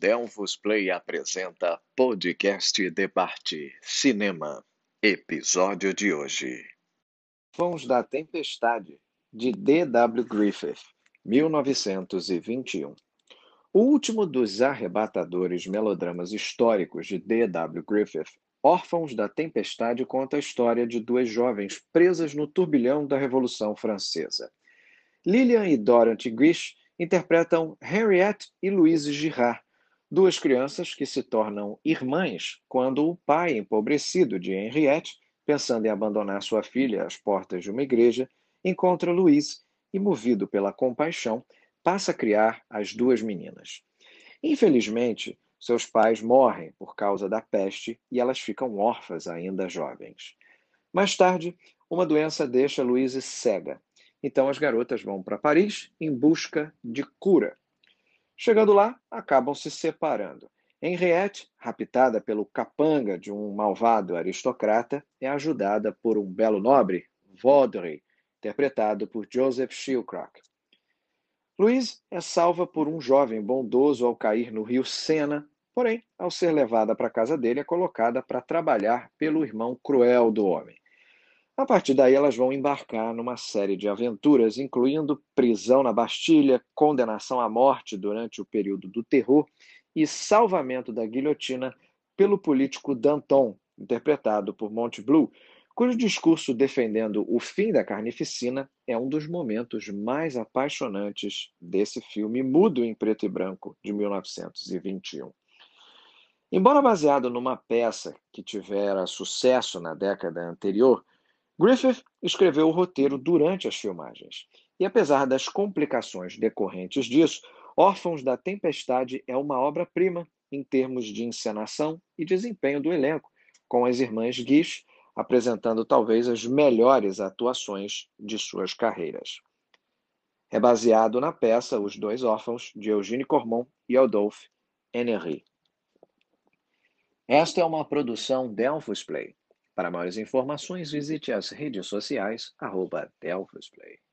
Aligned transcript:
Delvos 0.00 0.56
Play 0.56 0.90
apresenta 0.90 1.78
Podcast 1.94 2.88
Debate 2.88 3.70
Cinema. 3.82 4.64
Episódio 5.02 5.92
de 5.92 6.10
hoje. 6.10 6.64
Fãs 7.54 7.86
da 7.86 8.02
Tempestade, 8.02 8.98
de 9.30 9.52
D.W. 9.52 10.24
Griffith, 10.24 10.80
1921. 11.22 12.94
O 13.74 13.80
último 13.80 14.24
dos 14.24 14.62
arrebatadores 14.62 15.66
melodramas 15.66 16.32
históricos 16.32 17.06
de 17.06 17.18
D.W. 17.18 17.84
Griffith, 17.86 18.30
Órfãos 18.62 19.14
da 19.14 19.28
Tempestade 19.28 20.06
conta 20.06 20.36
a 20.36 20.40
história 20.40 20.86
de 20.86 20.98
duas 20.98 21.28
jovens 21.28 21.78
presas 21.92 22.32
no 22.32 22.46
turbilhão 22.46 23.06
da 23.06 23.18
Revolução 23.18 23.76
Francesa. 23.76 24.50
Lillian 25.26 25.68
e 25.68 25.76
Dorothy 25.76 26.30
Grish 26.30 26.74
interpretam 26.98 27.76
Henriette 27.82 28.48
e 28.62 28.70
Louise 28.70 29.12
Girard, 29.12 29.60
duas 30.10 30.38
crianças 30.38 30.94
que 30.94 31.06
se 31.06 31.22
tornam 31.22 31.78
irmãs 31.84 32.60
quando 32.68 33.08
o 33.08 33.16
pai 33.16 33.56
empobrecido 33.56 34.38
de 34.38 34.52
Henriette, 34.52 35.16
pensando 35.46 35.86
em 35.86 35.88
abandonar 35.88 36.42
sua 36.42 36.62
filha 36.62 37.04
às 37.04 37.16
portas 37.16 37.62
de 37.62 37.70
uma 37.70 37.82
igreja, 37.82 38.28
encontra 38.64 39.12
Louise 39.12 39.58
e, 39.92 39.98
movido 39.98 40.46
pela 40.48 40.72
compaixão, 40.72 41.44
passa 41.82 42.10
a 42.10 42.14
criar 42.14 42.62
as 42.68 42.94
duas 42.94 43.22
meninas. 43.22 43.82
Infelizmente, 44.42 45.38
seus 45.58 45.86
pais 45.86 46.20
morrem 46.20 46.72
por 46.78 46.94
causa 46.94 47.28
da 47.28 47.40
peste 47.40 48.00
e 48.10 48.20
elas 48.20 48.40
ficam 48.40 48.78
órfãs 48.78 49.26
ainda 49.26 49.68
jovens. 49.68 50.34
Mais 50.92 51.16
tarde, 51.16 51.56
uma 51.88 52.06
doença 52.06 52.46
deixa 52.46 52.82
Louise 52.82 53.20
cega 53.20 53.80
então 54.22 54.48
as 54.48 54.58
garotas 54.58 55.02
vão 55.02 55.22
para 55.22 55.38
Paris 55.38 55.90
em 56.00 56.14
busca 56.14 56.74
de 56.84 57.04
cura. 57.18 57.56
Chegando 58.42 58.72
lá, 58.72 58.98
acabam 59.10 59.54
se 59.54 59.70
separando. 59.70 60.50
Henriette, 60.80 61.46
raptada 61.58 62.22
pelo 62.22 62.46
capanga 62.46 63.18
de 63.18 63.30
um 63.30 63.54
malvado 63.54 64.16
aristocrata, 64.16 65.04
é 65.20 65.28
ajudada 65.28 65.94
por 66.02 66.16
um 66.16 66.24
belo 66.24 66.58
nobre, 66.58 67.04
Vaudry, 67.42 68.02
interpretado 68.38 69.06
por 69.06 69.28
Joseph 69.30 69.72
Schilkrock. 69.72 70.40
Louise 71.58 71.98
é 72.10 72.22
salva 72.22 72.66
por 72.66 72.88
um 72.88 72.98
jovem 72.98 73.42
bondoso 73.42 74.06
ao 74.06 74.16
cair 74.16 74.50
no 74.50 74.62
rio 74.62 74.86
Sena, 74.86 75.46
porém, 75.74 76.02
ao 76.18 76.30
ser 76.30 76.50
levada 76.50 76.96
para 76.96 77.08
a 77.08 77.12
casa 77.12 77.36
dele, 77.36 77.60
é 77.60 77.64
colocada 77.64 78.22
para 78.22 78.40
trabalhar 78.40 79.10
pelo 79.18 79.44
irmão 79.44 79.78
cruel 79.84 80.30
do 80.30 80.46
homem. 80.46 80.80
A 81.60 81.66
partir 81.66 81.92
daí, 81.92 82.14
elas 82.14 82.34
vão 82.34 82.54
embarcar 82.54 83.12
numa 83.12 83.36
série 83.36 83.76
de 83.76 83.86
aventuras, 83.86 84.56
incluindo 84.56 85.22
prisão 85.34 85.82
na 85.82 85.92
Bastilha, 85.92 86.64
condenação 86.74 87.38
à 87.38 87.50
morte 87.50 87.98
durante 87.98 88.40
o 88.40 88.46
período 88.46 88.88
do 88.88 89.04
terror 89.04 89.46
e 89.94 90.06
salvamento 90.06 90.90
da 90.90 91.04
guilhotina 91.04 91.76
pelo 92.16 92.38
político 92.38 92.94
Danton, 92.94 93.58
interpretado 93.78 94.54
por 94.54 94.72
Monte 94.72 95.02
Blue, 95.02 95.30
cujo 95.74 95.98
discurso 95.98 96.54
defendendo 96.54 97.26
o 97.28 97.38
fim 97.38 97.70
da 97.72 97.84
carnificina 97.84 98.66
é 98.86 98.96
um 98.96 99.06
dos 99.06 99.28
momentos 99.28 99.86
mais 99.88 100.38
apaixonantes 100.38 101.52
desse 101.60 102.00
filme 102.00 102.42
mudo 102.42 102.82
em 102.82 102.94
preto 102.94 103.26
e 103.26 103.28
branco 103.28 103.76
de 103.84 103.92
1921. 103.92 105.30
Embora 106.50 106.80
baseado 106.80 107.28
numa 107.28 107.54
peça 107.54 108.16
que 108.32 108.42
tivera 108.42 109.06
sucesso 109.06 109.78
na 109.78 109.92
década 109.92 110.40
anterior, 110.48 111.04
Griffith 111.60 112.02
escreveu 112.22 112.68
o 112.68 112.72
roteiro 112.72 113.18
durante 113.18 113.68
as 113.68 113.76
filmagens. 113.76 114.46
E 114.78 114.86
apesar 114.86 115.26
das 115.26 115.46
complicações 115.46 116.38
decorrentes 116.38 117.04
disso, 117.04 117.42
Órfãos 117.76 118.22
da 118.22 118.34
Tempestade 118.34 119.22
é 119.26 119.36
uma 119.36 119.60
obra-prima 119.60 120.26
em 120.50 120.64
termos 120.64 121.04
de 121.04 121.22
encenação 121.22 122.00
e 122.16 122.24
desempenho 122.24 122.80
do 122.80 122.90
elenco, 122.90 123.30
com 123.68 123.84
as 123.84 124.00
irmãs 124.00 124.38
Guiche 124.40 124.84
apresentando 125.14 125.84
talvez 125.84 126.28
as 126.28 126.46
melhores 126.46 127.20
atuações 127.20 128.08
de 128.18 128.38
suas 128.38 128.72
carreiras. 128.72 129.40
É 130.50 130.58
baseado 130.58 131.20
na 131.20 131.30
peça 131.30 131.78
Os 131.78 131.94
Dois 131.96 132.24
Órfãos, 132.24 132.72
de 132.74 132.88
Eugène 132.88 133.24
Cormon 133.24 133.66
e 133.86 133.98
Adolphe 133.98 134.48
Henry. 134.94 135.44
Esta 137.28 137.60
é 137.60 137.64
uma 137.64 137.84
produção 137.84 138.52
Delphos 138.52 139.04
Play. 139.04 139.36
Para 139.80 139.90
maiores 139.90 140.18
informações, 140.18 140.90
visite 140.92 141.32
as 141.32 141.48
redes 141.48 141.86
sociais, 141.86 142.52
arroba 142.58 143.10
Delphosplay. 143.18 144.00